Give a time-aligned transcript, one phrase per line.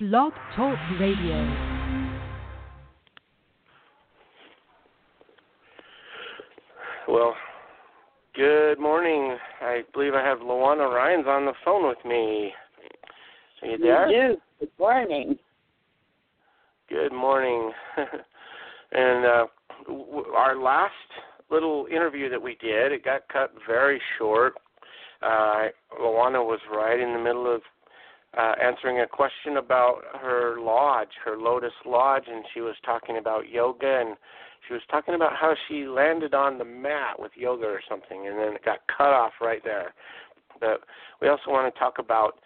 [0.00, 1.84] Blog Talk Radio.
[7.06, 7.36] Well,
[8.34, 9.36] good morning.
[9.60, 12.50] I believe I have Lawanna Rines on the phone with me.
[13.62, 14.08] Are you there?
[14.10, 14.36] You do.
[14.58, 15.38] Good morning.
[16.88, 17.70] Good morning.
[18.90, 19.46] and uh,
[19.86, 20.92] w- our last
[21.52, 24.54] little interview that we did, it got cut very short.
[25.22, 25.68] Uh,
[26.00, 27.60] Luana was right in the middle of
[28.36, 33.48] uh, answering a question about her lodge, her Lotus Lodge, and she was talking about
[33.48, 34.16] yoga and
[34.66, 38.38] she was talking about how she landed on the mat with yoga or something, and
[38.38, 39.92] then it got cut off right there.
[40.58, 40.80] But
[41.20, 42.38] we also want to talk about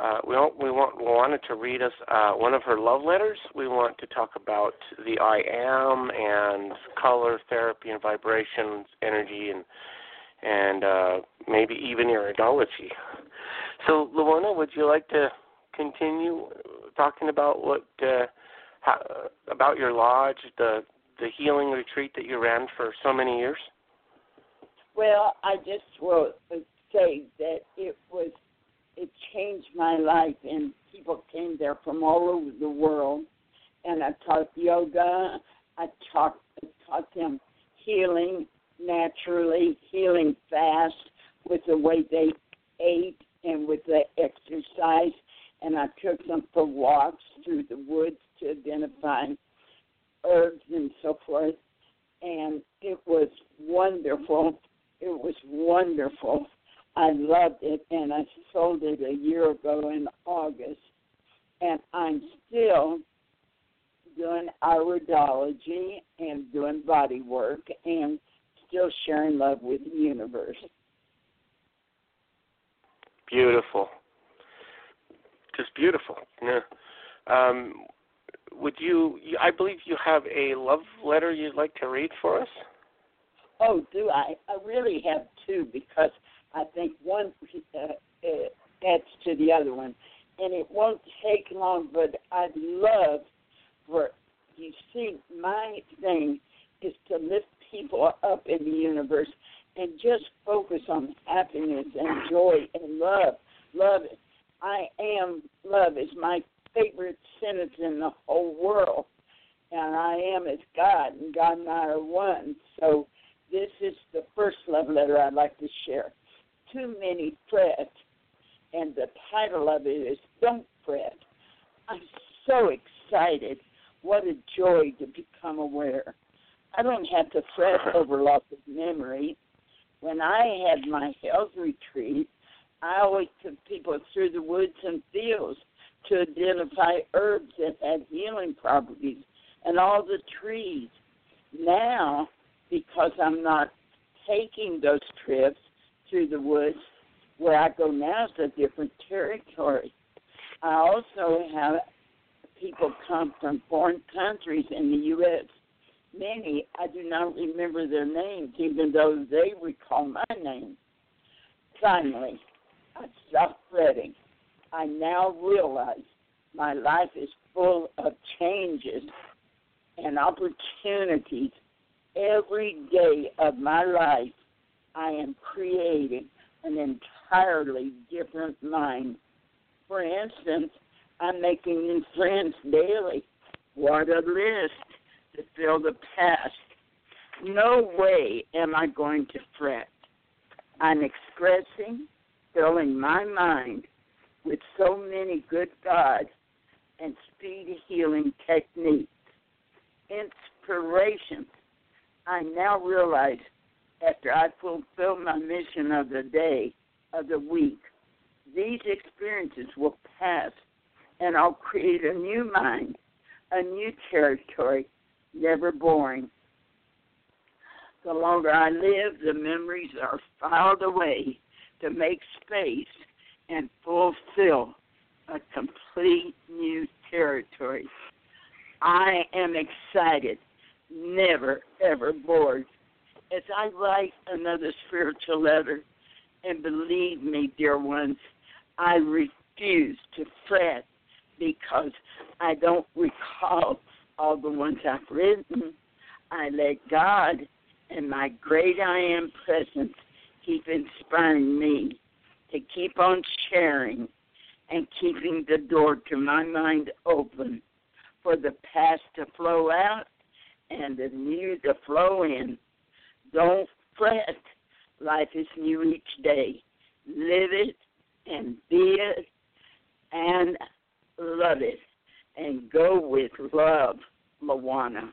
[0.00, 3.02] uh, we want we want we wanted to read us uh, one of her love
[3.02, 3.38] letters.
[3.54, 9.64] We want to talk about the I am and color therapy and vibrations, energy, and
[10.42, 12.90] and uh, maybe even iridology.
[13.86, 15.28] So, Lawanna, would you like to
[15.74, 16.46] continue
[16.96, 18.26] talking about what uh,
[18.80, 19.00] how,
[19.50, 20.84] about your lodge, the
[21.20, 23.58] the healing retreat that you ran for so many years?
[24.96, 26.32] Well, I just will
[26.92, 28.30] say that it was
[28.96, 33.24] it changed my life, and people came there from all over the world.
[33.84, 35.38] And I taught yoga.
[35.76, 36.36] I taught
[36.86, 37.40] taught them
[37.84, 38.46] healing
[38.80, 40.94] naturally, healing fast
[41.48, 42.28] with the way they
[42.80, 45.12] ate and with the exercise.
[45.62, 49.26] And I took them for walks through the woods to identify
[50.26, 51.54] herbs and so forth.
[52.22, 53.28] And it was
[53.60, 54.58] wonderful.
[55.00, 56.46] It was wonderful.
[56.96, 60.80] I loved it, and I sold it a year ago in August.
[61.60, 62.98] And I'm still
[64.16, 68.18] doing iridology and doing body work and
[68.68, 70.56] still sharing love with the universe.
[73.34, 73.88] Beautiful.
[75.56, 76.14] Just beautiful.
[76.40, 76.60] Yeah.
[77.26, 77.86] Um,
[78.52, 79.18] would you?
[79.40, 82.48] I believe you have a love letter you'd like to read for us.
[83.58, 84.34] Oh, do I?
[84.48, 86.10] I really have two because
[86.54, 87.32] I think one
[87.74, 88.28] uh, uh,
[88.88, 89.96] adds to the other one,
[90.38, 91.88] and it won't take long.
[91.92, 93.20] But I'd love
[93.84, 94.10] for
[94.56, 96.38] you see my thing
[96.82, 99.28] is to lift people up in the universe
[99.76, 103.34] and just focus on happiness and joy and love.
[103.74, 104.02] Love.
[104.62, 106.40] I am love is my
[106.74, 109.06] favorite sentence in the whole world.
[109.72, 112.54] And I am as God, and God and I are one.
[112.78, 113.08] So
[113.50, 116.12] this is the first love letter I'd like to share.
[116.72, 117.92] Too many fret,
[118.72, 121.18] and the title of it is Don't Fret.
[121.88, 122.00] I'm
[122.46, 123.58] so excited.
[124.02, 126.14] What a joy to become aware.
[126.76, 129.36] I don't have to fret over loss of memory.
[130.04, 132.28] When I had my health retreat,
[132.82, 135.58] I always took people through the woods and fields
[136.10, 139.24] to identify herbs that had healing properties
[139.64, 140.90] and all the trees.
[141.58, 142.28] Now,
[142.68, 143.70] because I'm not
[144.28, 145.56] taking those trips
[146.10, 146.76] through the woods,
[147.38, 149.94] where I go now is a different territory.
[150.62, 151.76] I also have
[152.60, 155.46] people come from foreign countries in the U.S.
[156.16, 160.76] Many, I do not remember their names, even though they recall my name.
[161.80, 162.40] Finally,
[162.96, 164.14] I stopped fretting.
[164.72, 165.98] I now realize
[166.54, 169.02] my life is full of changes
[169.98, 171.50] and opportunities.
[172.16, 174.32] Every day of my life,
[174.94, 176.26] I am creating
[176.62, 179.16] an entirely different mind.
[179.88, 180.70] For instance,
[181.20, 183.24] I'm making new friends daily.
[183.74, 184.93] What a list
[185.36, 186.52] to fill the past.
[187.42, 189.88] No way am I going to fret.
[190.80, 192.06] I'm expressing,
[192.52, 193.86] filling my mind
[194.44, 196.28] with so many good thoughts
[196.98, 199.08] and speed healing techniques.
[200.10, 201.46] Inspiration.
[202.26, 203.38] I now realize
[204.06, 206.74] after I fulfill my mission of the day,
[207.12, 207.78] of the week,
[208.54, 210.50] these experiences will pass
[211.20, 212.96] and I'll create a new mind,
[213.52, 214.86] a new territory,
[215.34, 216.28] never boring.
[218.04, 221.38] The longer I live, the memories are filed away
[221.80, 222.86] to make space
[223.48, 224.74] and fulfill
[225.28, 227.86] a complete new territory.
[228.82, 230.38] I am excited,
[230.94, 232.66] never ever bored.
[233.34, 235.80] As I write another spiritual letter,
[236.44, 238.18] and believe me, dear ones,
[238.76, 240.84] I refuse to fret
[241.38, 241.90] because
[242.40, 243.80] I don't recall
[244.18, 245.74] all the ones I've written.
[246.30, 247.46] I let God
[247.90, 249.94] and my great I am presence
[250.44, 252.00] keep inspiring me
[252.52, 254.08] to keep on sharing
[254.70, 257.60] and keeping the door to my mind open
[258.22, 260.04] for the past to flow out
[260.70, 262.58] and the new to flow in.
[263.32, 264.36] Don't fret.
[265.00, 266.62] Life is new each day.
[267.06, 267.76] Live it
[268.26, 269.26] and be it
[270.12, 270.56] and
[271.18, 271.78] love it
[272.36, 273.96] and go with love,
[274.42, 275.10] Lawanna.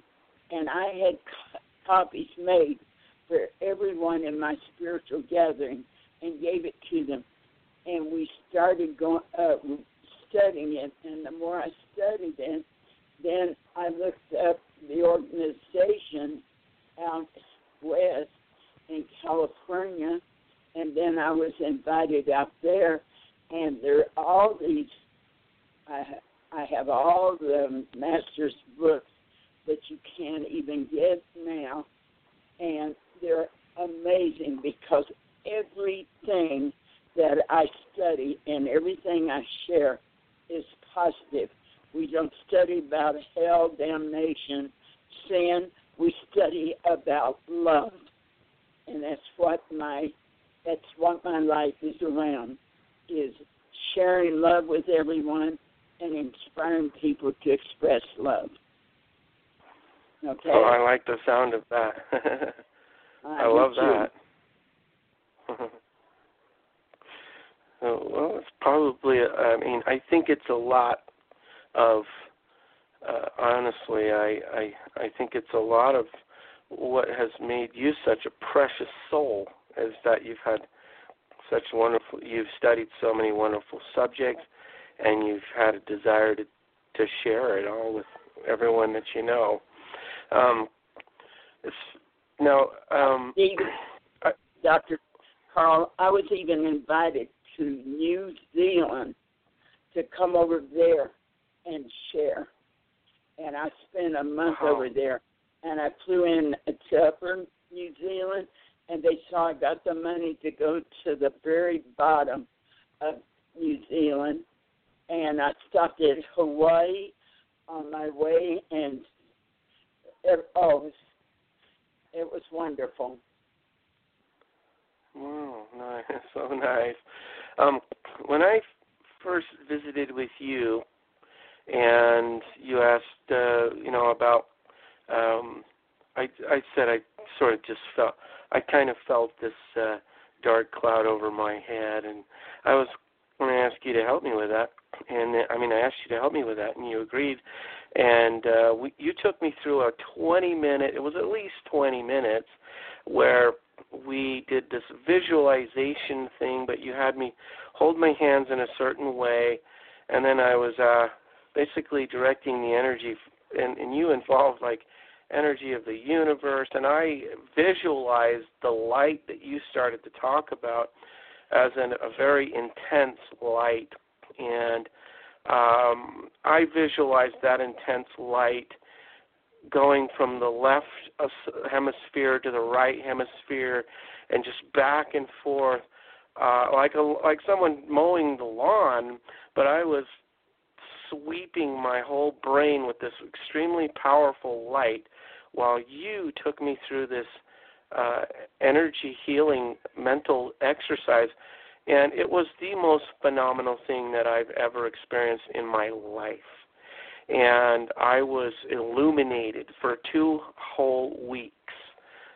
[0.51, 2.79] and I had co- copies made
[3.27, 5.83] for everyone in my spiritual gathering
[6.21, 7.23] and gave it to them.
[7.85, 9.55] And we started going uh,
[10.29, 12.65] studying it, and the more I studied it,
[13.23, 16.41] then I looked up the organization
[16.99, 17.27] out
[17.81, 18.29] west
[18.89, 20.19] in California,
[20.75, 23.01] and then I was invited out there,
[23.51, 24.87] and there are all these.
[25.87, 26.03] I
[26.51, 29.05] I have all the master's books
[29.67, 31.85] that you can't even get now,
[32.59, 35.03] and they're amazing because
[35.45, 36.71] everything
[37.15, 39.99] that I study and everything I share
[40.49, 40.63] is
[40.93, 41.49] positive.
[41.93, 44.71] We don't study about hell, damnation,
[45.27, 45.67] sin.
[45.97, 47.91] We study about love,
[48.87, 50.07] and that's what my
[50.65, 52.57] that's what my life is around:
[53.09, 53.33] is
[53.95, 55.57] sharing love with everyone
[55.99, 58.49] and inspiring people to express love.
[60.25, 61.93] Okay, Oh, I like the sound of that.
[63.25, 64.11] I do love that.
[65.47, 65.59] so
[68.11, 69.19] well, it's probably.
[69.19, 70.99] I mean, I think it's a lot
[71.75, 72.03] of.
[73.07, 76.05] Uh, honestly, I, I I think it's a lot of
[76.69, 79.47] what has made you such a precious soul
[79.77, 80.61] is that you've had
[81.49, 82.19] such wonderful.
[82.21, 84.43] You've studied so many wonderful subjects,
[85.03, 88.05] and you've had a desire to to share it all with
[88.47, 89.61] everyone that you know.
[90.31, 90.67] Um,
[91.63, 91.75] it's,
[92.39, 93.33] now, um,
[94.23, 94.31] I,
[94.63, 94.99] Dr.
[95.53, 99.15] Carl, I was even invited to New Zealand
[99.93, 101.11] to come over there
[101.65, 102.47] and share.
[103.37, 104.75] And I spent a month wow.
[104.75, 105.21] over there.
[105.63, 106.55] And I flew in
[106.89, 108.47] to Upper New Zealand,
[108.89, 112.47] and they saw I got the money to go to the very bottom
[113.01, 113.15] of
[113.59, 114.41] New Zealand.
[115.09, 117.11] And I stopped at Hawaii
[117.67, 118.99] on my way, and
[120.23, 120.91] it, oh, it was,
[122.13, 123.17] it was wonderful.
[125.15, 126.95] Wow, nice, so nice.
[127.57, 127.79] Um,
[128.27, 128.59] when I
[129.23, 130.81] first visited with you,
[131.67, 134.47] and you asked, uh, you know, about,
[135.13, 135.63] um,
[136.15, 136.97] I I said I
[137.39, 138.15] sort of just felt,
[138.51, 139.97] I kind of felt this uh,
[140.43, 142.23] dark cloud over my head, and
[142.65, 142.87] I was
[143.37, 144.71] going to ask you to help me with that.
[145.09, 147.37] And I mean, I asked you to help me with that, and you agreed.
[147.95, 152.01] And uh, we, you took me through a 20 minute, it was at least 20
[152.03, 152.47] minutes,
[153.05, 153.53] where
[154.05, 157.33] we did this visualization thing, but you had me
[157.73, 159.59] hold my hands in a certain way,
[160.09, 161.07] and then I was uh,
[161.55, 163.15] basically directing the energy,
[163.57, 164.81] and, and you involved like
[165.31, 167.21] energy of the universe, and I
[167.55, 170.91] visualized the light that you started to talk about
[171.51, 173.89] as an, a very intense light,
[174.39, 174.87] and
[175.49, 178.67] um, I visualized that intense light
[179.71, 180.85] going from the left
[181.71, 183.83] hemisphere to the right hemisphere
[184.29, 185.81] and just back and forth
[186.39, 189.17] uh like a like someone mowing the lawn
[189.55, 190.05] but i was
[191.09, 195.03] sweeping my whole brain with this extremely powerful light
[195.57, 197.25] while you took me through this
[197.95, 198.21] uh
[198.61, 201.29] energy healing mental exercise
[201.87, 206.39] and it was the most phenomenal thing that I've ever experienced in my life
[207.29, 211.53] and I was illuminated for two whole weeks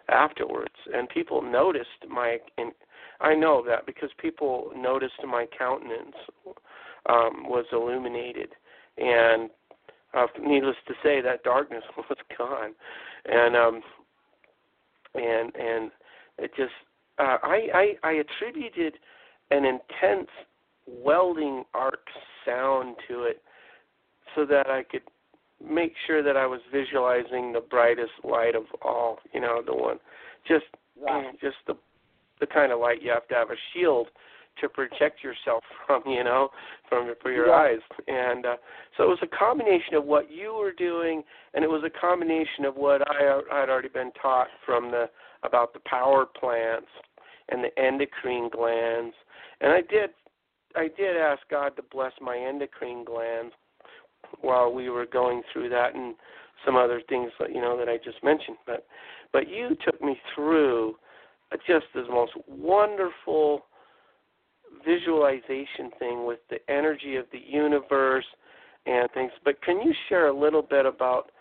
[0.09, 0.73] afterwards.
[0.93, 2.37] And people noticed my.
[2.57, 2.71] In,
[3.19, 6.15] I know that because people noticed my countenance
[7.07, 8.49] um, was illuminated,
[8.97, 9.49] and
[10.13, 12.73] uh, needless to say, that darkness was gone,
[13.25, 13.81] and um,
[15.15, 15.91] and and
[16.37, 16.71] it just.
[17.19, 18.93] Uh, I, I I attributed
[19.51, 20.29] an intense
[20.87, 22.07] welding arc
[22.45, 23.41] sound to it
[24.35, 25.03] so that I could
[25.63, 29.99] make sure that I was visualizing the brightest light of all, you know, the one
[30.47, 30.65] just
[30.99, 31.39] right.
[31.39, 31.75] just the
[32.39, 34.07] the kind of light you have to have a shield
[34.61, 36.49] to protect yourself from, you know,
[36.87, 37.53] from for your yeah.
[37.53, 37.79] eyes.
[38.07, 38.55] And uh,
[38.97, 42.65] so it was a combination of what you were doing, and it was a combination
[42.65, 45.09] of what I I had already been taught from the
[45.43, 46.87] about the power plants
[47.49, 49.15] and the endocrine glands.
[49.59, 50.11] And I did
[50.75, 53.53] I did ask God to bless my endocrine glands
[54.41, 56.15] while we were going through that and
[56.65, 58.57] some other things that you know that I just mentioned.
[58.65, 58.85] But
[59.33, 60.95] but you took me through
[61.67, 63.65] just this most wonderful
[64.85, 68.25] visualization thing with the energy of the universe
[68.85, 69.31] and things.
[69.43, 71.31] But can you share a little bit about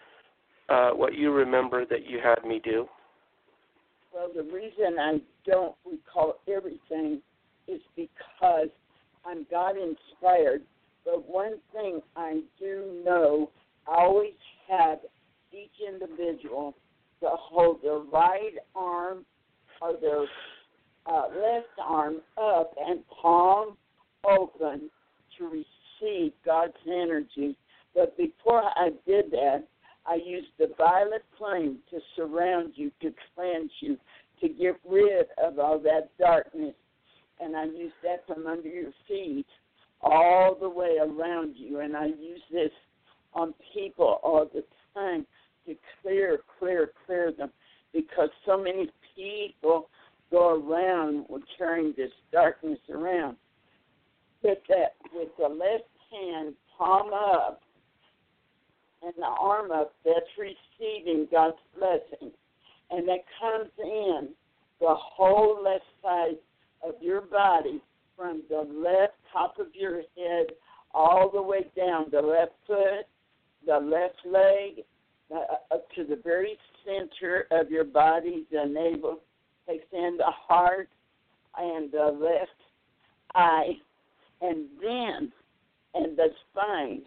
[0.68, 2.86] uh, what you remember that you had me do?
[4.12, 7.20] Well, the reason I don't recall everything
[7.68, 8.68] is because
[9.24, 10.62] I'm God inspired
[11.04, 13.50] but one thing I do know,
[13.88, 14.34] I always
[14.68, 15.00] had
[15.52, 16.74] each individual
[17.20, 19.24] to hold their right arm
[19.80, 20.24] or their
[21.06, 23.76] uh, left arm up and palm
[24.28, 24.90] open
[25.38, 27.56] to receive God's energy.
[27.94, 29.64] But before I did that,
[30.06, 33.96] I used the violet flame to surround you, to cleanse you,
[34.40, 36.74] to get rid of all that darkness.
[37.40, 39.46] And I used that from under your feet
[40.02, 41.80] all the way around you.
[41.80, 42.70] And I use this
[43.34, 44.64] on people all the
[44.94, 45.26] time
[45.66, 47.50] to clear, clear, clear them
[47.92, 49.88] because so many people
[50.30, 53.36] go around with carrying this darkness around.
[54.42, 57.60] With that, with the left hand palm up
[59.02, 62.32] and the arm up, that's receiving God's blessing.
[62.90, 64.28] And that comes in
[64.80, 66.38] the whole left side
[66.82, 67.82] of your body
[68.16, 70.46] from the left top of your head
[70.92, 73.06] all the way down the left foot,
[73.66, 74.84] the left leg,
[75.32, 79.20] uh, up to the very center of your body, the navel,
[79.92, 80.88] in the heart
[81.56, 82.50] and the left
[83.34, 83.72] eye,
[84.40, 85.32] and then
[85.94, 87.02] and the spine,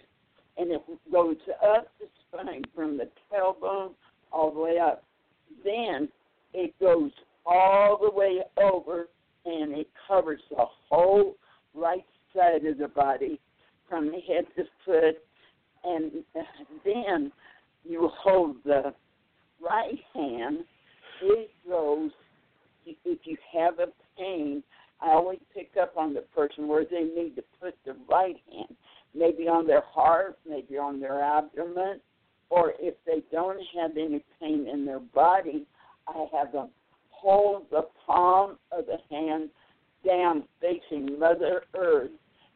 [0.58, 3.92] and it goes up the spine from the tailbone
[4.32, 5.04] all the way up.
[5.64, 6.10] Then
[6.54, 7.12] it goes
[7.46, 9.08] all the way over,
[9.46, 11.36] and it covers the whole
[11.74, 12.06] right
[12.36, 13.40] side of the body
[13.90, 15.18] from the head to foot,
[15.84, 16.12] and
[16.86, 17.32] then
[17.84, 18.94] you hold the
[19.62, 20.60] right hand.
[21.22, 22.12] It goes.
[22.86, 24.62] If you have a pain,
[25.02, 28.76] I always pick up on the person where they need to put the right hand,
[29.16, 32.02] maybe on their heart, maybe on their abdomen,
[32.50, 35.66] or if they don't have any pain in their body,
[36.10, 36.72] I have them
[37.10, 39.50] hold the palm of the hand
[40.06, 42.12] down facing Mother Earth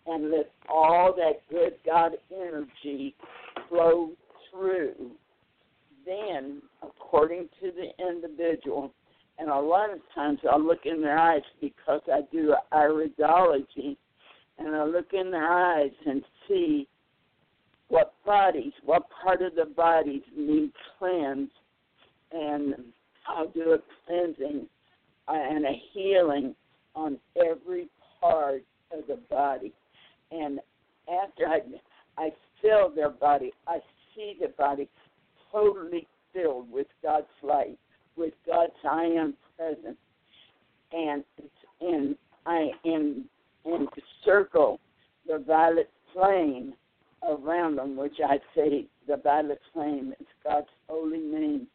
[0.08, 3.16] and let all that good God energy
[3.70, 4.12] flow
[4.52, 5.12] through.
[6.06, 8.92] Then, according to the individual,
[9.40, 13.96] and a lot of times I look in their eyes because I do iridology,
[14.58, 16.88] and I look in their eyes and see
[17.90, 21.52] what bodies, what part of the bodies need cleansed,
[22.32, 22.74] and
[23.28, 24.68] I'll do a cleansing
[25.28, 26.56] and a healing
[26.96, 29.74] on every part of the body.
[30.32, 30.60] And
[31.24, 31.60] after I,
[32.18, 32.30] I
[32.62, 33.80] feel their body, I
[34.16, 34.90] see the body
[35.52, 37.78] totally filled with God's light,
[38.16, 39.98] with God's I am presence.
[40.92, 41.48] And it's
[41.82, 42.16] in
[42.46, 43.26] I am
[43.66, 44.80] in the circle
[45.28, 46.74] the violet flame
[47.28, 51.68] around them, which I say the violet flame is God's holy name,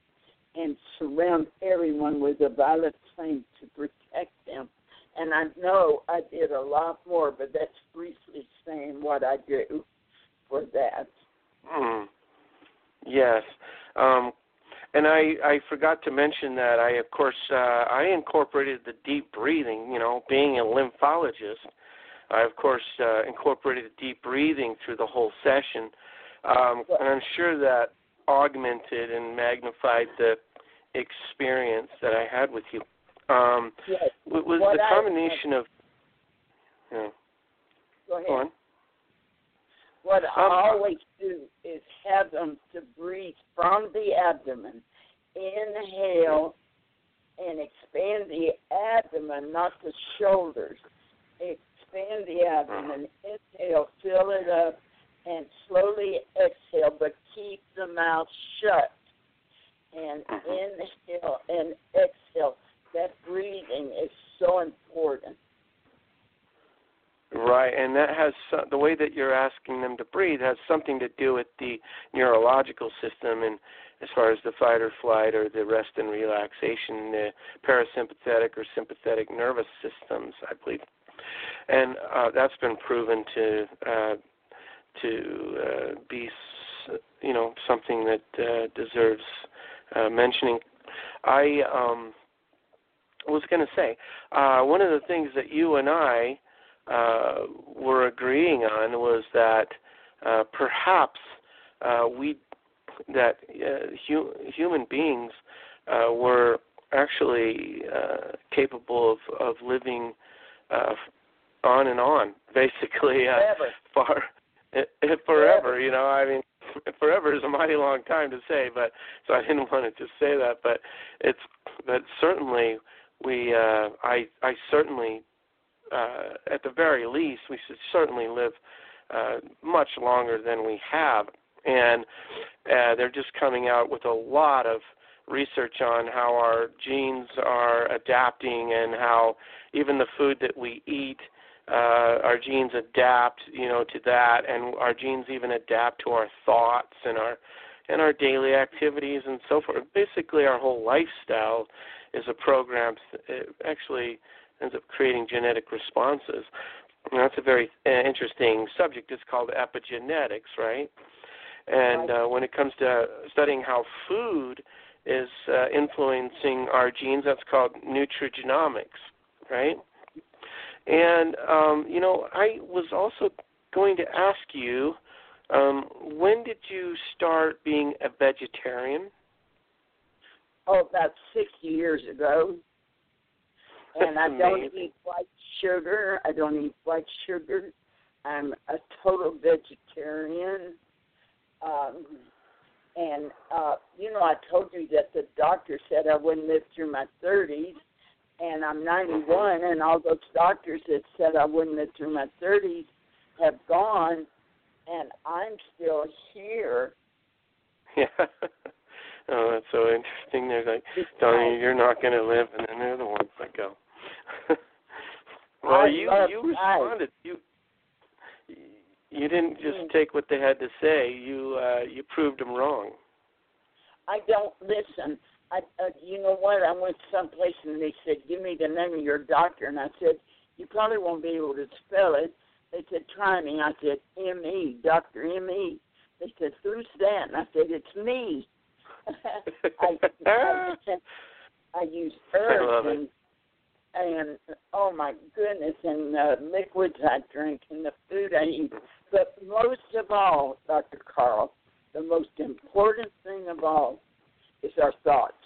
[0.54, 4.68] and surround everyone with a violet flame to protect them.
[5.16, 9.84] And I know I did a lot more, but that's briefly saying what I do
[10.48, 11.08] for that.
[11.74, 12.06] Mm.
[13.06, 13.42] Yes.
[13.96, 14.32] Um,
[14.94, 19.30] and I, I forgot to mention that I, of course, uh, I incorporated the deep
[19.32, 19.90] breathing.
[19.92, 21.64] You know, being a lymphologist,
[22.30, 25.90] I, of course, uh, incorporated deep breathing through the whole session.
[26.44, 27.92] Um, and I'm sure that
[28.32, 30.34] augmented and magnified the
[30.94, 32.80] experience that I had with you.
[33.34, 34.10] Um, yes.
[34.26, 35.64] Was what the combination I, of.
[36.90, 37.08] Yeah.
[38.08, 38.26] Go ahead.
[38.26, 38.50] Go on.
[40.02, 44.82] What Um, I always do is have them to breathe from the abdomen.
[45.34, 46.54] Inhale
[47.38, 48.50] and expand the
[48.96, 50.76] abdomen, not the shoulders.
[51.40, 53.06] Expand the abdomen.
[53.24, 54.78] Inhale, fill it up,
[55.26, 58.28] and slowly exhale, but keep the mouth
[58.60, 58.92] shut.
[59.94, 62.56] And inhale and exhale.
[62.94, 65.36] That breathing is so important.
[67.34, 70.98] Right, and that has so- the way that you're asking them to breathe has something
[70.98, 71.80] to do with the
[72.12, 73.58] neurological system, and
[74.02, 77.32] as far as the fight or flight or the rest and relaxation, the
[77.62, 80.82] parasympathetic or sympathetic nervous systems, I believe,
[81.68, 84.16] and uh, that's been proven to uh,
[85.00, 86.28] to uh, be,
[87.22, 89.22] you know, something that uh, deserves
[89.96, 90.58] uh, mentioning.
[91.24, 92.12] I um,
[93.28, 93.96] was going to say
[94.32, 96.38] uh, one of the things that you and I
[96.90, 99.68] uh, were agreeing on was that
[100.26, 101.20] uh, perhaps
[101.82, 102.36] uh, we
[103.14, 105.32] that uh, hu- human beings
[105.88, 106.58] uh, were
[106.92, 110.12] actually uh, capable of of living
[110.70, 110.94] uh,
[111.64, 113.54] on and on, basically uh,
[113.94, 114.24] far
[114.74, 114.82] eh,
[115.26, 115.80] forever.
[115.80, 116.42] You know, I mean,
[116.98, 118.92] forever is a mighty long time to say, but
[119.26, 120.80] so I didn't want to just say that, but
[121.20, 121.38] it's
[121.86, 122.76] but certainly
[123.24, 125.22] we uh, I I certainly
[125.92, 128.52] uh, at the very least, we should certainly live
[129.12, 131.26] uh, much longer than we have.
[131.64, 132.04] And
[132.66, 134.80] uh, they're just coming out with a lot of
[135.28, 139.36] research on how our genes are adapting and how
[139.72, 141.18] even the food that we eat,
[141.68, 146.96] our genes adapt, you know, to that, and our genes even adapt to our thoughts
[147.04, 147.38] and our
[147.88, 149.84] and our daily activities and so forth.
[149.94, 151.66] Basically, our whole lifestyle
[152.14, 152.94] is a program.
[153.28, 154.18] It actually
[154.62, 156.44] ends up creating genetic responses.
[157.10, 159.10] And that's a very uh, interesting subject.
[159.10, 160.88] It's called epigenetics, right?
[161.66, 164.62] And uh, when it comes to studying how food
[165.04, 169.00] is uh, influencing our genes, that's called nutrigenomics,
[169.50, 169.76] right?
[170.86, 173.32] And um, you know, I was also
[173.74, 174.94] going to ask you,
[175.50, 179.10] um, when did you start being a vegetarian?
[180.66, 182.56] Oh, about 60 years ago.
[183.98, 185.26] And I don't eat white
[185.60, 186.20] sugar.
[186.24, 187.70] I don't eat white sugar.
[188.24, 190.74] I'm a total vegetarian.
[191.60, 192.06] Um,
[192.96, 196.90] and uh, you know, I told you that the doctor said I wouldn't live through
[196.90, 197.74] my 30s,
[198.42, 202.86] and I'm 91, and all those doctors that said I wouldn't live through my 30s
[203.40, 204.26] have gone,
[204.88, 206.94] and I'm still here.
[207.94, 208.06] Yeah.
[209.28, 210.48] oh, that's so interesting.
[210.48, 211.04] They're like you
[211.60, 213.72] you're not going to live, and then they're the ones that go.
[215.62, 216.78] well, I you you life.
[216.80, 217.10] responded.
[217.22, 217.36] You
[219.10, 219.90] you didn't just Mm.
[219.92, 221.12] take what they had to say.
[221.12, 222.92] You uh you proved them wrong.
[224.08, 225.18] I don't listen.
[225.52, 226.62] I, uh, you know what?
[226.62, 229.88] I went someplace and they said, "Give me the name of your doctor," and I
[230.00, 230.18] said,
[230.56, 232.32] "You probably won't be able to spell it."
[232.72, 235.78] They said, "Try me." I said, "M E, Doctor M E."
[236.20, 238.48] They said, "Who's that?" And I said, "It's me."
[239.80, 240.74] I, I,
[241.74, 243.08] I use herbs and,
[243.94, 244.38] and
[244.72, 248.72] oh my goodness, and uh, liquids I drink and the food I eat.
[249.10, 250.98] But most of all, Dr.
[251.14, 251.52] Carl,
[251.92, 254.00] the most important thing of all
[254.62, 255.41] is our thoughts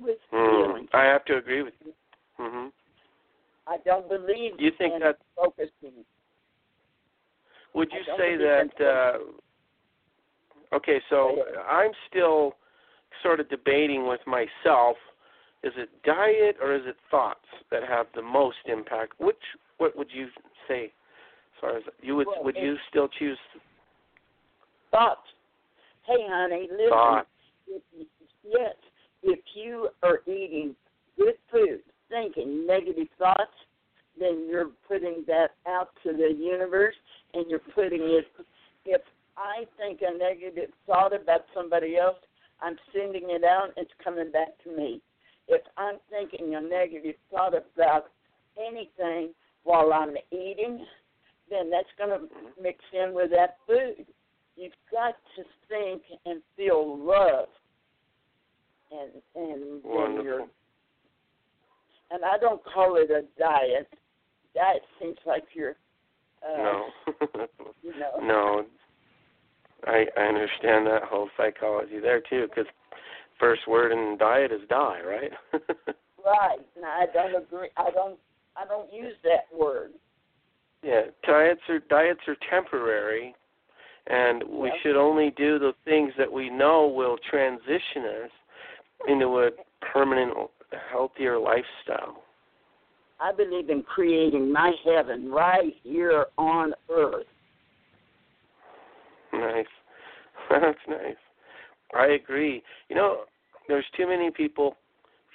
[0.00, 0.90] with Mm, feelings.
[0.92, 1.94] I have to agree with you.
[2.38, 2.72] Mhm.
[3.66, 6.04] I don't believe You think in that- focusing.
[7.72, 8.80] Would you say that?
[8.80, 9.18] Uh,
[10.72, 12.56] okay, so I'm still
[13.22, 14.98] sort of debating with myself:
[15.62, 19.18] is it diet or is it thoughts that have the most impact?
[19.18, 19.42] Which
[19.78, 20.30] what would you
[20.68, 20.92] say?
[21.54, 23.38] As far as you would, Well, would you still choose
[24.90, 25.32] Thoughts.
[26.06, 26.88] Hey, honey, listen.
[26.90, 27.26] thought?
[27.66, 27.82] If,
[28.44, 28.76] yes,
[29.24, 30.74] if you are eating
[31.18, 33.54] good food, thinking negative thoughts,
[34.18, 36.94] then you're putting that out to the universe
[37.32, 38.26] and you're putting it.
[38.84, 39.00] If
[39.36, 42.16] I think a negative thought about somebody else,
[42.60, 45.00] I'm sending it out, it's coming back to me.
[45.48, 48.06] If I'm thinking a negative thought about
[48.58, 49.30] anything
[49.64, 50.86] while I'm eating,
[51.50, 52.26] then that's going to
[52.62, 54.06] mix in with that food.
[54.56, 57.48] You've got to think and feel love,
[58.90, 59.82] and and.
[59.84, 60.48] Wonderful.
[62.10, 63.88] And I don't call it a diet.
[64.54, 65.76] Diet seems like you're.
[66.46, 66.86] Uh, No.
[67.82, 68.12] You know.
[68.22, 68.64] no.
[69.86, 72.70] I I understand that whole psychology there too, because
[73.38, 75.32] first word in diet is die, right?
[76.24, 76.58] Right.
[76.80, 77.68] No, I don't agree.
[77.76, 78.18] I don't.
[78.56, 79.90] I don't use that word.
[80.82, 83.34] Yeah, diets are diets are temporary,
[84.06, 84.74] and we Yeah.
[84.82, 88.30] should only do the things that we know will transition us
[89.08, 89.50] into a
[89.92, 90.32] permanent,
[90.90, 92.22] healthier lifestyle.
[93.20, 97.26] I believe in creating my heaven right here on earth.
[99.32, 99.66] Nice,
[100.50, 101.16] that's nice.
[101.94, 102.62] I agree.
[102.88, 103.20] You know,
[103.68, 104.76] there's too many people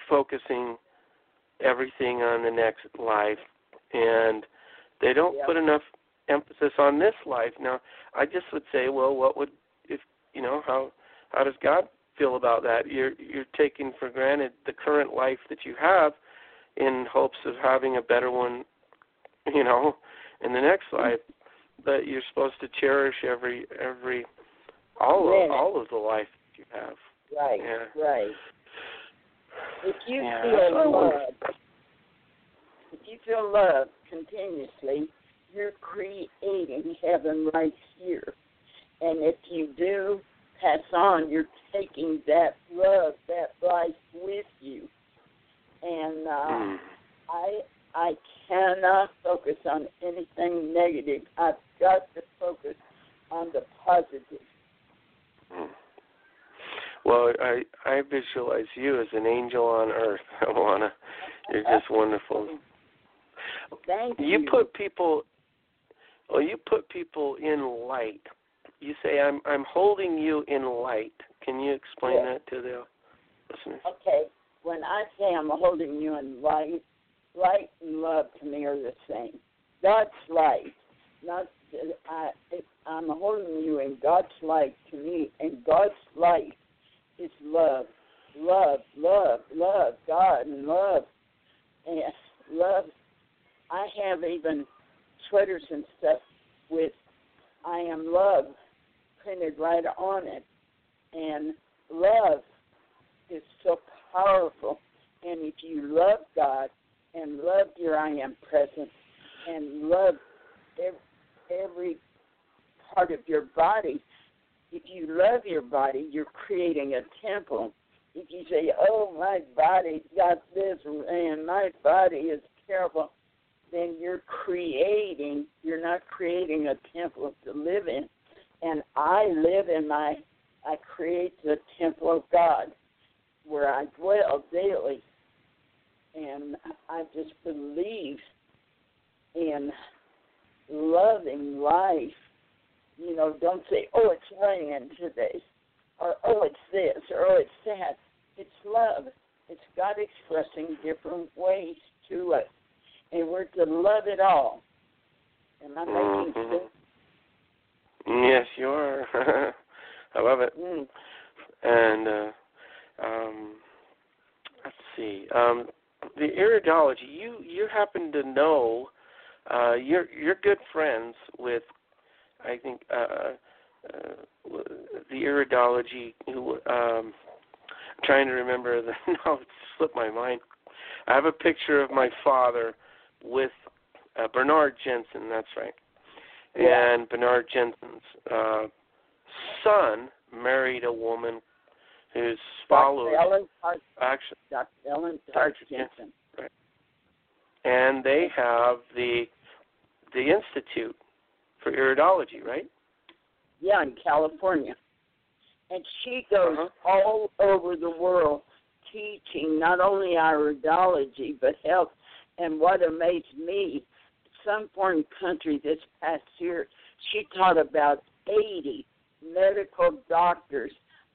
[0.10, 0.77] focusing
[1.62, 3.39] everything on the next life,
[3.93, 4.45] and
[5.01, 5.45] they don't Yeah.
[5.45, 5.84] put enough
[6.27, 7.53] emphasis on this life.
[7.60, 7.82] Now,
[8.13, 9.51] I just would say, well, what would
[9.88, 9.99] if
[10.34, 10.91] you know how
[11.32, 11.88] how does God
[12.19, 12.86] feel about that?
[12.88, 16.13] You're you're taking for granted the current life that you have
[16.77, 18.63] in hopes of having a better one,
[19.47, 19.95] you know,
[20.43, 21.10] in the next mm-hmm.
[21.10, 21.19] life.
[21.84, 24.25] But you're supposed to cherish every every
[24.99, 26.95] all of all of the life that you have.
[27.36, 27.60] Right.
[27.63, 28.01] Yeah.
[28.01, 28.32] Right.
[29.86, 31.12] If you Yeah, that's what I feel love,
[32.91, 35.10] if you feel love continuously,
[35.53, 38.34] you're creating heaven right here.
[39.01, 40.19] And if you do
[40.61, 44.87] pass on, you're taking that love, that life with you.
[45.81, 46.79] And uh, Mm.
[47.29, 47.59] I
[47.95, 48.13] I
[48.47, 51.21] cannot focus on anything negative.
[51.37, 52.75] I've got to focus
[53.31, 54.23] on the positive.
[55.51, 55.69] Mm.
[57.05, 60.91] Well, I I visualize you as an angel on earth, Alana.
[61.51, 62.59] You're just wonderful.
[63.87, 64.25] Thank you.
[64.25, 65.23] You put people
[66.29, 68.21] well, you put people in light.
[68.79, 71.13] You say I'm I'm holding you in light.
[71.43, 72.83] Can you explain that to the
[73.51, 73.81] listeners?
[73.85, 74.23] Okay,
[74.63, 76.81] when I say I'm holding you in light,
[77.35, 79.39] light and love to me are the same.
[79.81, 80.73] God's light,
[81.25, 81.47] not
[82.09, 82.29] I.
[82.85, 86.53] I'm holding you in God's light to me, and God's light
[87.19, 87.85] is love,
[88.37, 91.03] love, love, love, God and love,
[91.85, 92.01] and
[92.51, 92.85] love.
[93.69, 94.65] I have even
[95.29, 96.19] sweaters and stuff
[96.69, 96.93] with
[97.65, 98.45] "I am love"
[99.23, 100.43] printed right on it,
[101.13, 101.53] and
[101.91, 102.41] love
[103.29, 103.79] is so
[104.12, 104.79] powerful.
[105.23, 106.69] And if you love God
[107.13, 108.91] and love your I am presence
[109.47, 110.15] and love
[111.51, 111.97] every,
[112.93, 114.01] part of your body,
[114.71, 117.73] if you love your body, you're creating a temple.
[118.15, 123.12] If you say, "Oh, my body's got this and my body is terrible,"
[123.71, 125.45] then you're creating.
[125.63, 128.10] You're not creating a temple to live in.
[128.61, 130.15] And I live in my.
[130.65, 132.71] I create the temple of God
[133.45, 135.01] where I dwell daily.
[136.15, 136.55] And
[136.89, 138.17] I just believe
[139.35, 139.71] in
[140.69, 142.11] loving life.
[142.97, 145.41] You know, don't say, "Oh, it's raining today,"
[145.99, 147.97] or "Oh, it's this," or "Oh, it's that."
[148.37, 149.07] It's love.
[149.47, 151.75] It's God expressing different ways
[152.09, 152.47] to us,
[153.11, 154.61] and we're to love it all.
[155.63, 156.59] Am I making Mhm.
[156.59, 156.71] sense?
[158.09, 159.05] Yes, you are.
[160.15, 160.53] I love it.
[160.59, 160.87] Mm.
[161.61, 163.51] And uh, um,
[164.63, 165.27] let's see.
[165.35, 165.67] Um,
[166.17, 167.07] the iridology.
[167.07, 168.89] You you happen to know.
[169.49, 171.63] Uh, you're you're good friends with,
[172.43, 173.33] I think, uh,
[173.93, 174.57] uh,
[175.11, 176.15] the iridology.
[176.25, 178.93] Who um, I'm trying to remember the.
[179.25, 180.41] No, it slipped my mind.
[181.07, 182.73] I have a picture of my father
[183.23, 183.51] with
[184.19, 185.29] uh, Bernard Jensen.
[185.29, 185.73] That's right.
[186.57, 186.93] Yeah.
[186.95, 188.63] And Bernard Jensen's uh,
[189.63, 191.41] son married a woman
[192.13, 193.33] who's followers Dr.
[193.33, 194.67] Ellen Tart, actually, Dr.
[194.89, 195.33] Ellen Dr.
[195.33, 195.89] Tart Jensen.
[196.35, 196.49] Jensen.
[197.65, 199.25] and they have the
[200.13, 200.95] the institute
[201.62, 202.69] for iridology, right?
[203.62, 204.75] Yeah, in California.
[205.69, 206.89] And she goes Uh-huh.
[206.89, 208.41] all over the world
[208.91, 211.89] teaching not only iridology but health.
[212.39, 213.83] And what amazed me,
[214.45, 216.67] some foreign country this past year,
[217.12, 218.86] she taught about 80
[219.34, 220.71] medical doctors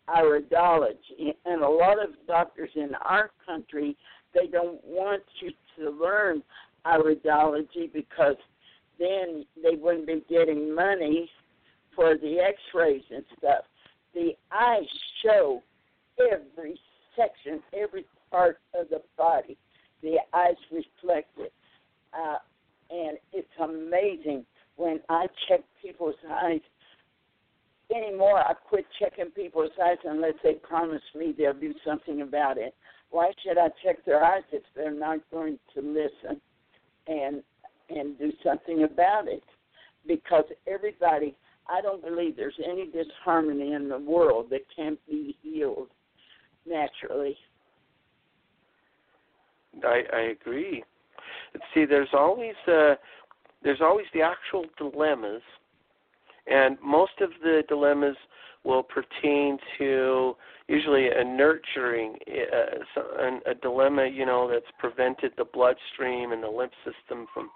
[0.09, 1.35] iridology.
[1.45, 3.97] And a lot of doctors in our country,
[4.35, 6.43] they don't want you to learn
[6.87, 8.37] iridology because
[8.99, 11.31] then they wouldn't be getting money
[11.97, 13.65] for the x-rays and stuff.
[14.15, 14.83] The eyes
[15.25, 15.63] show
[16.21, 16.79] every
[17.17, 19.57] section, every part of the body.
[20.03, 21.53] The eyes reflect it.
[22.13, 22.39] Uh,
[22.91, 24.45] and it's amazing
[24.77, 26.61] when I check people's eyes.
[27.95, 32.75] Anymore, I quit checking people's eyes unless they promise me they'll do something about it.
[33.11, 36.41] Why should I check their eyes if they're not going to listen
[37.07, 37.43] and
[37.91, 39.43] and do something about it?
[40.07, 41.37] Because everybody,
[41.69, 45.89] I don't believe there's any disharmony in the world that can't be healed
[46.67, 47.37] naturally.
[49.85, 50.83] I I agree.
[51.73, 52.95] See, there's always uh,
[53.63, 55.43] there's always the actual dilemmas,
[56.47, 58.17] and most of the dilemmas
[58.65, 60.35] will pertain to
[60.69, 62.17] usually a nurturing
[62.97, 67.51] uh, a dilemma, you know, that's prevented the bloodstream and the lymph system from.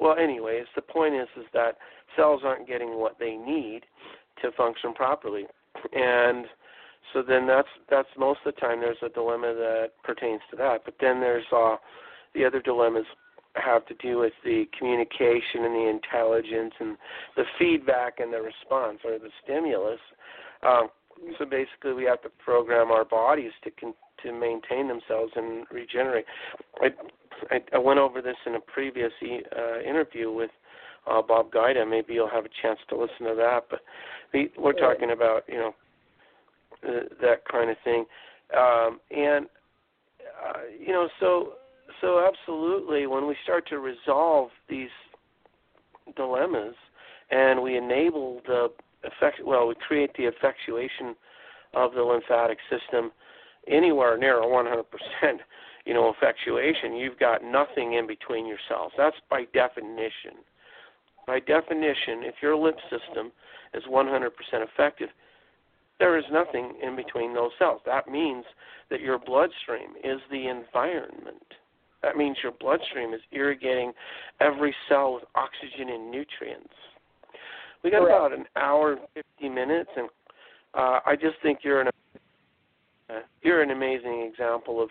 [0.00, 1.76] Well, anyways, the point is is that
[2.16, 3.82] cells aren't getting what they need
[4.42, 5.44] to function properly,
[5.92, 6.46] and
[7.12, 10.82] so then that's that's most of the time there's a dilemma that pertains to that.
[10.84, 11.76] But then there's uh,
[12.34, 13.06] the other dilemmas
[13.54, 16.96] have to do with the communication and the intelligence and
[17.36, 20.00] the feedback and the response or the stimulus.
[20.62, 20.88] Um,
[21.38, 26.24] so basically, we have to program our bodies to con- to maintain themselves and regenerate.
[26.80, 26.88] I,
[27.50, 30.50] I, I went over this in a previous e- uh, interview with
[31.10, 31.84] uh, Bob Guida.
[31.84, 33.64] Maybe you'll have a chance to listen to that.
[33.68, 33.80] But
[34.32, 35.74] we, we're talking about you know
[36.88, 38.04] uh, that kind of thing,
[38.56, 39.46] um, and
[40.46, 41.54] uh, you know so
[42.02, 44.90] so absolutely when we start to resolve these
[46.16, 46.74] dilemmas
[47.30, 48.68] and we enable the
[49.04, 51.14] effect well we create the effectuation
[51.74, 53.10] of the lymphatic system
[53.68, 54.82] anywhere near a 100%
[55.86, 60.44] you know effectuation you've got nothing in between your cells that's by definition.
[61.24, 63.30] By definition if your lymph system
[63.72, 65.08] is 100% effective
[66.00, 67.80] there is nothing in between those cells.
[67.86, 68.44] That means
[68.90, 71.44] that your bloodstream is the environment
[72.02, 73.92] that means your bloodstream is irrigating
[74.40, 76.74] every cell with oxygen and nutrients.
[77.82, 78.16] We got Correct.
[78.16, 79.00] about an hour and
[79.38, 80.08] 50 minutes, and
[80.74, 81.88] uh, I just think you're an
[83.10, 84.88] uh, you're an amazing example of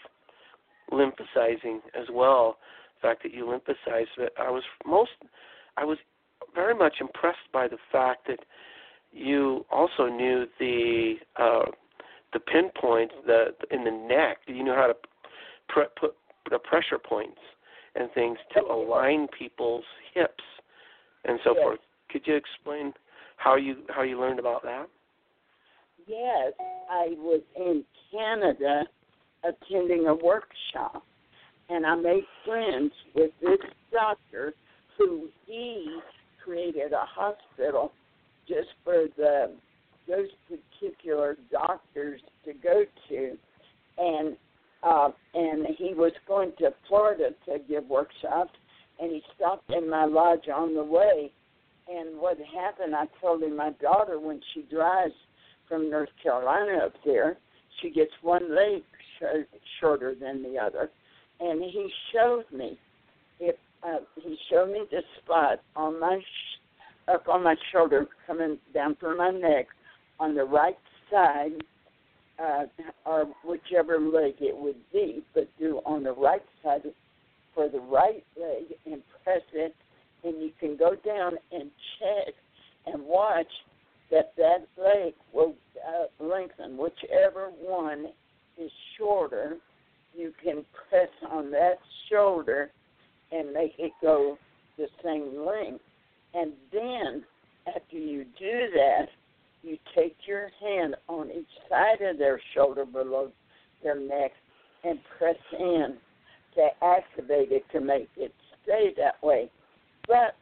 [0.92, 2.58] lymphosizing as well.
[3.02, 5.12] The fact that you lymphocyze, but I was most
[5.78, 5.98] I was
[6.54, 8.40] very much impressed by the fact that
[9.12, 11.72] you also knew the uh,
[12.34, 14.40] the pinpoints the in the neck.
[14.48, 14.96] You knew how to
[15.70, 16.16] pre- put
[16.52, 17.40] the pressure points
[17.96, 19.84] and things to align people's
[20.14, 20.44] hips
[21.26, 21.64] and so Yes.
[21.64, 21.80] forth.
[22.10, 22.94] Could you explain
[23.38, 24.88] how you how you learned about that?
[26.06, 26.54] Yes,
[26.90, 28.88] I was in Canada
[29.44, 31.04] attending a workshop,
[31.70, 33.60] and I made friends with this
[33.92, 34.54] doctor
[34.98, 36.00] who he
[36.44, 37.92] created a hospital
[38.48, 39.56] just for the
[40.08, 43.38] those particular doctors to go to,
[43.98, 44.36] and
[44.84, 48.52] uh, and he was going to Florida to give workshops,
[49.00, 51.32] and he stopped in my lodge on the way.
[51.88, 55.14] And what happened, I told him my daughter when she drives
[55.68, 57.38] from North Carolina up there,
[57.82, 58.84] she gets one leg
[59.20, 60.90] sh- shorter than the other.
[61.40, 62.78] and he showed me
[63.40, 68.58] if uh, he showed me the spot on my sh- up on my shoulder, coming
[68.74, 69.68] down through my neck,
[70.20, 70.78] on the right
[71.10, 71.54] side,
[72.42, 72.66] uh,
[73.06, 76.82] or whichever leg it would be, but do on the right side
[77.54, 79.76] for the right leg and press it,
[80.24, 82.34] and you can go down and check
[82.88, 83.48] and watch
[84.10, 85.54] that that leg will
[85.88, 86.78] uh, lengthen.
[86.78, 88.08] Whichever one
[88.58, 89.58] is shorter,
[90.16, 92.72] you can press on that shoulder
[93.32, 94.38] and make it go
[94.78, 95.84] the same length.
[96.34, 97.24] And then,
[97.68, 99.08] after you do that,
[99.64, 103.32] you take your hand on each side of their shoulder below
[103.84, 104.32] their neck
[104.84, 105.98] and press in
[106.56, 109.50] to activate it to make it stay that way.
[110.08, 110.36] But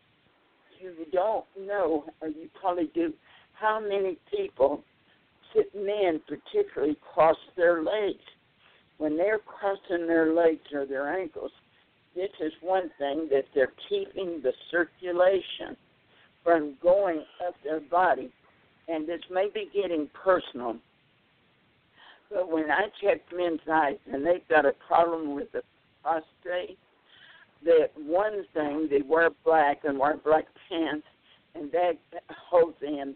[0.79, 3.13] you don't know, or you probably do,
[3.53, 4.83] how many people,
[5.53, 8.23] sit men particularly, cross their legs.
[8.97, 11.51] When they're crossing their legs or their ankles,
[12.15, 15.77] this is one thing that they're keeping the circulation
[16.43, 18.31] from going up their body.
[18.87, 20.77] And this may be getting personal.
[22.29, 25.61] But when I check men's eyes and they've got a problem with the
[26.03, 26.77] prostate,
[27.65, 31.05] that one thing they wear black and wear black pants,
[31.55, 31.97] and that
[32.29, 33.15] holds in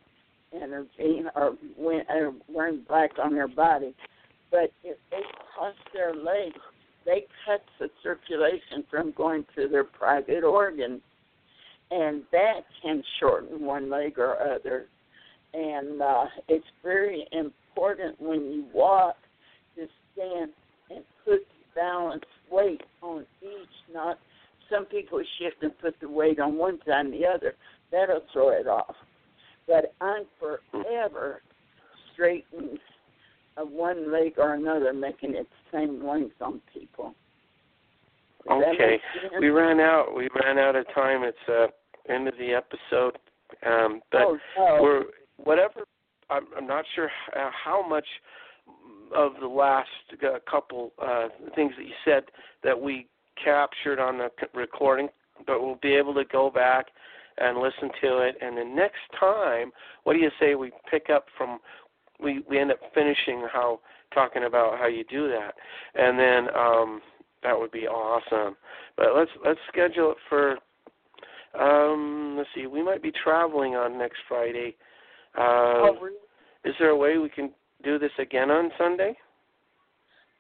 [0.54, 3.96] energy or wearing black on their body.
[4.52, 5.22] But if they
[5.56, 6.60] cross their legs,
[7.06, 11.02] they cut the circulation from going to their private organs,
[11.92, 14.86] and that can shorten one leg or other.
[15.54, 19.16] And uh, it's very important when you walk
[19.76, 20.52] to stand
[20.90, 21.42] and put
[21.76, 23.94] balanced weight on each.
[23.94, 24.20] Not
[24.72, 27.56] some people shift and put the weight on one side and the other.
[27.92, 28.96] That'll throw it off.
[29.68, 31.42] But I'm forever
[32.14, 32.78] straightening
[33.58, 37.14] of one leg or another, making it the same length on people.
[38.48, 39.00] Does okay,
[39.40, 40.14] we ran out.
[40.16, 41.24] We ran out of time.
[41.24, 41.68] It's uh,
[42.12, 43.18] end of the episode.
[43.66, 44.80] Um, but oh, oh.
[44.82, 45.04] we're
[45.38, 45.86] whatever.
[46.34, 48.06] I'm, I'm not sure how much
[49.16, 49.90] of the last
[50.24, 52.24] uh, couple uh, things that you said
[52.64, 53.08] that we
[53.44, 55.10] captured on the recording,
[55.46, 56.88] but we'll be able to go back
[57.38, 58.36] and listen to it.
[58.42, 59.72] And the next time,
[60.04, 61.60] what do you say we pick up from?
[62.20, 63.80] We we end up finishing how
[64.14, 65.54] talking about how you do that,
[65.96, 67.02] and then um,
[67.44, 68.56] that would be awesome.
[68.98, 70.58] But let's let's schedule it for.
[71.60, 72.66] Um, let's see.
[72.66, 74.76] We might be traveling on next Friday.
[75.38, 76.18] Uh, oh, really?
[76.66, 77.52] Is there a way we can
[77.84, 79.16] do this again on Sunday?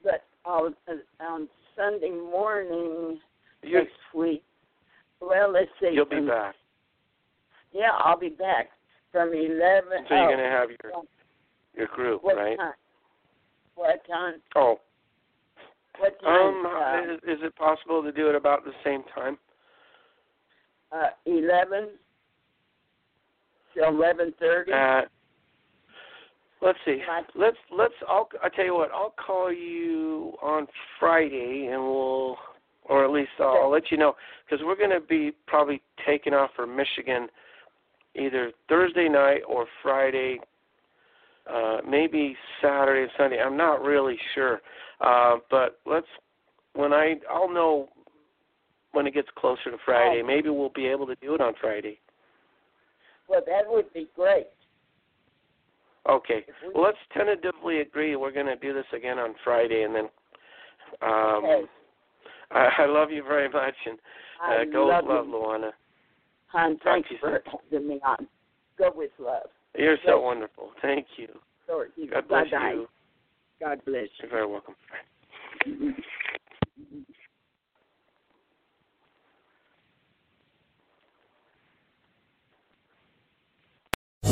[0.04, 0.70] But uh,
[1.20, 3.20] on Sunday morning
[3.62, 4.44] You're, next week.
[5.20, 5.90] Well, let's see.
[5.94, 6.56] You'll be back.
[7.74, 8.70] Yeah, I'll be back
[9.12, 10.06] from eleven.
[10.08, 11.04] So you're oh, gonna have your
[11.76, 12.58] your group, what right?
[12.58, 12.74] Time?
[13.76, 14.36] What time?
[14.56, 14.80] Oh.
[16.00, 16.66] What time?
[16.66, 19.38] Um, uh, is, is it possible to do it about the same time?
[20.94, 21.90] uh, eleven
[23.74, 24.72] till eleven thirty.
[24.72, 25.02] Uh,
[26.63, 26.99] let's see.
[27.36, 27.93] Let's let's.
[28.08, 28.30] I'll.
[28.43, 28.91] I tell you what.
[28.91, 30.67] I'll call you on
[30.99, 32.38] Friday, and we'll,
[32.86, 36.34] or at least I'll, I'll let you know because we're going to be probably taking
[36.34, 37.28] off for Michigan,
[38.15, 40.39] either Thursday night or Friday.
[41.52, 43.41] Uh, maybe Saturday and Sunday.
[43.41, 44.62] I'm not really sure.
[45.02, 46.08] Uh, but let's.
[46.73, 47.89] When I I'll know
[48.93, 50.21] when it gets closer to Friday.
[50.23, 50.28] Oh.
[50.28, 51.99] Maybe we'll be able to do it on Friday.
[53.28, 54.47] Well, that would be great.
[56.10, 56.46] Okay.
[56.74, 60.10] Well, let's tentatively agree we're going to do this again on Friday, and then.
[61.02, 61.62] Um, Okay.
[62.52, 63.98] I, I love you very much, and
[64.44, 65.34] uh, go love with love, you.
[65.34, 65.72] Lawanna.
[66.52, 68.28] Hon, to you for having me on.
[68.78, 69.50] Go with love.
[69.76, 70.24] You're so Yes.
[70.24, 70.72] wonderful.
[70.82, 71.30] Thank you.
[71.68, 71.92] Lord.
[72.12, 72.72] God bless Bye-bye.
[72.74, 72.88] you.
[73.60, 74.76] God bless You're very welcome.